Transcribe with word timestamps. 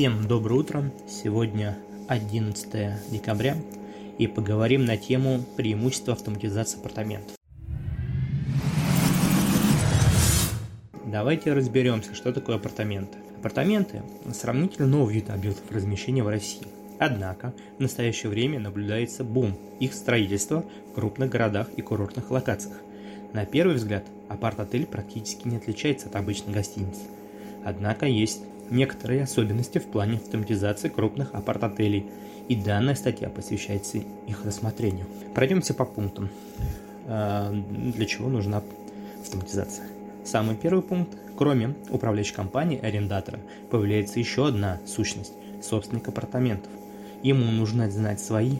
Всем 0.00 0.26
доброе 0.26 0.60
утро. 0.60 0.90
Сегодня 1.06 1.76
11 2.08 3.12
декабря 3.12 3.54
и 4.16 4.26
поговорим 4.26 4.86
на 4.86 4.96
тему 4.96 5.44
преимущества 5.58 6.14
автоматизации 6.14 6.78
апартаментов. 6.78 7.36
Давайте 11.04 11.52
разберемся, 11.52 12.14
что 12.14 12.32
такое 12.32 12.56
апартаменты. 12.56 13.18
Апартаменты– 13.40 14.02
сравнительно 14.32 14.88
новый 14.88 15.16
вид 15.16 15.28
объектов 15.28 15.70
размещения 15.70 16.22
в 16.22 16.28
России. 16.28 16.66
Однако 16.98 17.52
в 17.76 17.82
настоящее 17.82 18.30
время 18.30 18.58
наблюдается 18.58 19.22
бум 19.22 19.54
их 19.80 19.92
строительства 19.92 20.64
в 20.90 20.94
крупных 20.94 21.28
городах 21.28 21.68
и 21.76 21.82
курортных 21.82 22.30
локациях. 22.30 22.78
На 23.34 23.44
первый 23.44 23.76
взгляд, 23.76 24.06
апарт-отель 24.30 24.86
практически 24.86 25.46
не 25.46 25.58
отличается 25.58 26.08
от 26.08 26.16
обычной 26.16 26.54
гостиницы. 26.54 27.02
Однако 27.66 28.06
есть 28.06 28.40
некоторые 28.70 29.24
особенности 29.24 29.78
в 29.78 29.86
плане 29.86 30.16
автоматизации 30.16 30.88
крупных 30.88 31.34
апарт-отелей, 31.34 32.06
и 32.48 32.56
данная 32.56 32.94
статья 32.94 33.28
посвящается 33.28 33.98
их 33.98 34.44
рассмотрению. 34.44 35.06
Пройдемся 35.34 35.74
по 35.74 35.84
пунктам. 35.84 36.30
А, 37.06 37.52
для 37.52 38.06
чего 38.06 38.28
нужна 38.28 38.62
автоматизация? 39.20 39.86
Самый 40.24 40.56
первый 40.56 40.82
пункт. 40.82 41.16
Кроме 41.36 41.74
управляющей 41.88 42.34
компании 42.34 42.78
арендатора, 42.78 43.38
появляется 43.70 44.18
еще 44.18 44.48
одна 44.48 44.78
сущность– 44.86 45.32
собственник 45.62 46.06
апартаментов. 46.08 46.70
Ему 47.22 47.50
нужно 47.50 47.90
знать 47.90 48.20
свои 48.20 48.58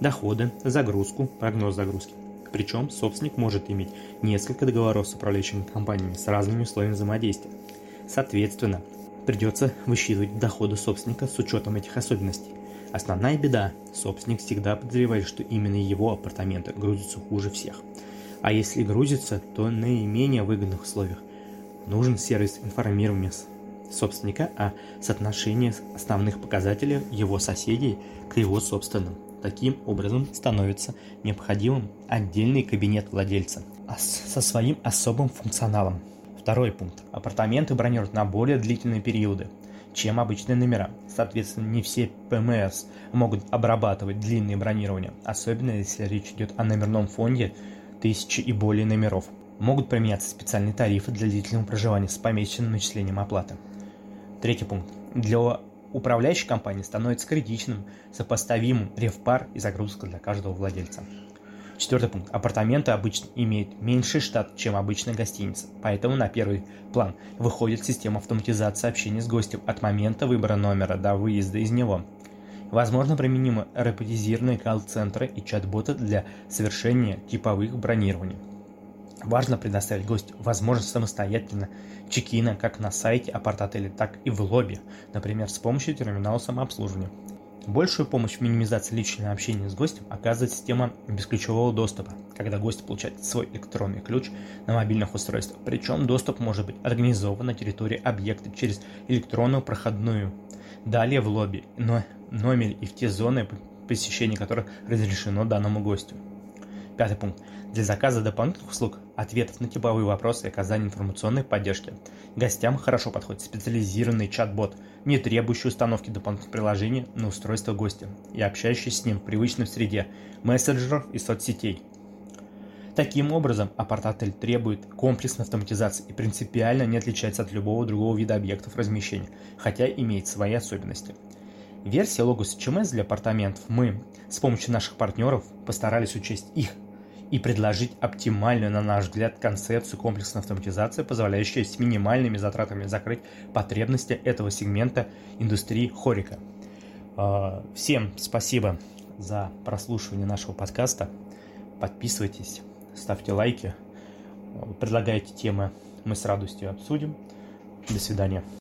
доходы, 0.00 0.50
загрузку, 0.64 1.26
прогноз 1.26 1.74
загрузки. 1.74 2.14
Причем 2.52 2.90
собственник 2.90 3.36
может 3.36 3.70
иметь 3.70 3.90
несколько 4.22 4.66
договоров 4.66 5.06
с 5.06 5.14
управляющими 5.14 5.62
компаниями 5.62 6.14
с 6.14 6.26
разными 6.26 6.62
условиями 6.62 6.94
взаимодействия. 6.94 7.50
Соответственно, 8.08 8.80
придется 9.26 9.72
высчитывать 9.86 10.38
доходы 10.38 10.76
собственника 10.76 11.26
с 11.26 11.38
учетом 11.38 11.76
этих 11.76 11.96
особенностей. 11.96 12.52
Основная 12.92 13.38
беда– 13.38 13.72
собственник 13.94 14.40
всегда 14.40 14.74
подозревает, 14.74 15.26
что 15.26 15.42
именно 15.42 15.76
его 15.76 16.12
апартаменты 16.12 16.72
грузятся 16.72 17.20
хуже 17.20 17.50
всех. 17.50 17.80
А 18.42 18.52
если 18.52 18.82
грузится, 18.82 19.40
то 19.54 19.64
на 19.64 19.82
наименее 19.82 20.42
выгодных 20.42 20.82
условиях. 20.82 21.18
Нужен 21.86 22.18
сервис 22.18 22.58
информирования 22.62 23.32
собственника 23.92 24.50
о 24.56 24.72
соотношении 25.00 25.74
основных 25.94 26.40
показателей 26.40 27.00
его 27.10 27.38
соседей 27.38 27.98
к 28.28 28.36
его 28.38 28.60
собственным. 28.60 29.14
Таким 29.42 29.76
образом 29.86 30.28
становится 30.32 30.94
необходимым 31.22 31.88
отдельный 32.08 32.62
кабинет 32.62 33.10
владельца 33.10 33.62
со 33.98 34.40
своим 34.40 34.78
особым 34.82 35.28
функционалом. 35.28 36.00
Второй 36.40 36.72
пункт. 36.72 37.02
Апартаменты 37.12 37.74
бронируют 37.74 38.14
на 38.14 38.24
более 38.24 38.56
длительные 38.56 39.02
периоды, 39.02 39.48
чем 39.92 40.18
обычные 40.18 40.56
номера. 40.56 40.88
Соответственно, 41.06 41.66
не 41.66 41.82
все 41.82 42.10
ПМС 42.30 42.86
могут 43.12 43.44
обрабатывать 43.50 44.20
длинные 44.20 44.56
бронирования, 44.56 45.12
особенно 45.22 45.72
если 45.72 46.04
речь 46.04 46.30
идет 46.30 46.54
о 46.56 46.64
номерном 46.64 47.08
фонде 47.08 47.52
тысячи 48.00 48.40
и 48.40 48.54
более 48.54 48.86
номеров. 48.86 49.26
Могут 49.58 49.90
применяться 49.90 50.30
специальные 50.30 50.72
тарифы 50.72 51.10
для 51.10 51.28
длительного 51.28 51.66
проживания 51.66 52.08
с 52.08 52.16
помесячным 52.16 52.72
начислением 52.72 53.20
оплаты. 53.20 53.56
Третий 54.40 54.64
пункт. 54.64 54.88
Для 55.14 55.60
управляющей 55.92 56.48
компании 56.48 56.82
становится 56.82 57.26
критичным 57.26 57.84
сопоставимым 58.14 58.92
ревпар 58.96 59.48
и 59.52 59.58
загрузка 59.58 60.06
для 60.06 60.18
каждого 60.18 60.54
владельца. 60.54 61.04
Четвертый 61.80 62.10
пункт. 62.10 62.28
Апартаменты 62.30 62.90
обычно 62.90 63.28
имеют 63.36 63.80
меньший 63.80 64.20
штат, 64.20 64.54
чем 64.54 64.76
обычная 64.76 65.14
гостиница, 65.14 65.66
поэтому 65.80 66.14
на 66.14 66.28
первый 66.28 66.62
план 66.92 67.14
выходит 67.38 67.82
система 67.86 68.18
автоматизации 68.18 68.86
общения 68.86 69.22
с 69.22 69.26
гостем 69.26 69.62
от 69.66 69.80
момента 69.80 70.26
выбора 70.26 70.56
номера 70.56 70.98
до 70.98 71.14
выезда 71.16 71.56
из 71.56 71.70
него. 71.70 72.02
Возможно, 72.70 73.16
применимы 73.16 73.66
роботизированные 73.74 74.58
колл-центры 74.58 75.26
и 75.34 75.42
чат-боты 75.42 75.94
для 75.94 76.26
совершения 76.50 77.18
типовых 77.30 77.74
бронирований. 77.78 78.36
Важно 79.24 79.56
предоставить 79.56 80.04
гостю 80.04 80.34
возможность 80.38 80.90
самостоятельно 80.90 81.70
чекина 82.10 82.56
как 82.56 82.78
на 82.78 82.90
сайте 82.90 83.32
апарт-отеля, 83.32 83.88
так 83.88 84.18
и 84.26 84.30
в 84.30 84.42
лобби, 84.42 84.80
например, 85.14 85.48
с 85.48 85.58
помощью 85.58 85.94
терминала 85.94 86.36
самообслуживания. 86.36 87.08
Большую 87.66 88.06
помощь 88.06 88.38
в 88.38 88.40
минимизации 88.40 88.96
личного 88.96 89.32
общения 89.32 89.68
с 89.68 89.74
гостем 89.74 90.04
оказывает 90.08 90.52
система 90.52 90.92
бесключевого 91.06 91.72
доступа, 91.72 92.12
когда 92.36 92.58
гость 92.58 92.86
получает 92.86 93.22
свой 93.24 93.48
электронный 93.52 94.00
ключ 94.00 94.30
на 94.66 94.74
мобильных 94.74 95.14
устройствах. 95.14 95.60
Причем 95.64 96.06
доступ 96.06 96.40
может 96.40 96.66
быть 96.66 96.76
организован 96.82 97.46
на 97.46 97.54
территории 97.54 98.00
объекта 98.02 98.50
через 98.50 98.80
электронную 99.08 99.62
проходную. 99.62 100.32
Далее 100.84 101.20
в 101.20 101.28
лобби, 101.28 101.64
но 101.76 102.02
номере 102.30 102.72
и 102.72 102.86
в 102.86 102.94
те 102.94 103.10
зоны, 103.10 103.46
посещения 103.86 104.36
которых 104.36 104.66
разрешено 104.88 105.44
данному 105.44 105.80
гостю. 105.80 106.14
Пятый 107.00 107.16
пункт. 107.16 107.42
Для 107.72 107.82
заказа 107.82 108.20
дополнительных 108.20 108.70
услуг, 108.70 108.98
ответов 109.16 109.58
на 109.58 109.68
типовые 109.68 110.04
вопросы 110.04 110.44
и 110.44 110.50
оказания 110.50 110.84
информационной 110.84 111.42
поддержки 111.42 111.94
гостям 112.36 112.76
хорошо 112.76 113.10
подходит 113.10 113.40
специализированный 113.40 114.28
чат-бот, 114.28 114.76
не 115.06 115.16
требующий 115.16 115.68
установки 115.68 116.10
дополнительных 116.10 116.52
приложений 116.52 117.06
на 117.14 117.28
устройство 117.28 117.72
гостя 117.72 118.08
и 118.34 118.42
общающийся 118.42 118.98
с 118.98 119.06
ним 119.06 119.16
в 119.16 119.22
привычной 119.22 119.66
среде 119.66 120.08
мессенджеров 120.42 121.10
и 121.10 121.18
соцсетей. 121.18 121.82
Таким 122.94 123.32
образом, 123.32 123.70
апарт-отель 123.78 124.32
требует 124.32 124.84
комплексной 124.84 125.46
автоматизации 125.46 126.04
и 126.06 126.12
принципиально 126.12 126.82
не 126.82 126.98
отличается 126.98 127.40
от 127.40 127.50
любого 127.50 127.86
другого 127.86 128.14
вида 128.14 128.34
объектов 128.34 128.76
размещения, 128.76 129.30
хотя 129.56 129.86
имеет 129.86 130.26
свои 130.26 130.52
особенности. 130.52 131.14
Версия 131.82 132.24
Logos 132.24 132.58
HMS 132.58 132.90
для 132.90 133.04
апартаментов 133.04 133.64
мы 133.68 134.04
с 134.28 134.38
помощью 134.38 134.74
наших 134.74 134.96
партнеров 134.96 135.44
постарались 135.64 136.14
учесть 136.14 136.48
их 136.54 136.68
и 137.30 137.38
предложить 137.38 137.92
оптимальную, 138.00 138.70
на 138.70 138.82
наш 138.82 139.06
взгляд, 139.06 139.38
концепцию 139.38 139.98
комплексной 140.00 140.40
автоматизации, 140.40 141.02
позволяющую 141.02 141.64
с 141.64 141.78
минимальными 141.78 142.36
затратами 142.36 142.84
закрыть 142.84 143.20
потребности 143.54 144.12
этого 144.12 144.50
сегмента 144.50 145.06
индустрии 145.38 145.88
хорика. 145.88 146.38
А, 147.16 147.64
всем 147.74 148.12
спасибо 148.16 148.78
за 149.18 149.50
прослушивание 149.64 150.26
нашего 150.26 150.52
подкаста. 150.52 151.08
Подписывайтесь, 151.80 152.62
ставьте 152.94 153.32
лайки, 153.32 153.74
предлагайте 154.80 155.32
темы, 155.32 155.70
мы 156.04 156.16
с 156.16 156.24
радостью 156.24 156.70
обсудим. 156.70 157.14
До 157.88 157.98
свидания. 157.98 158.42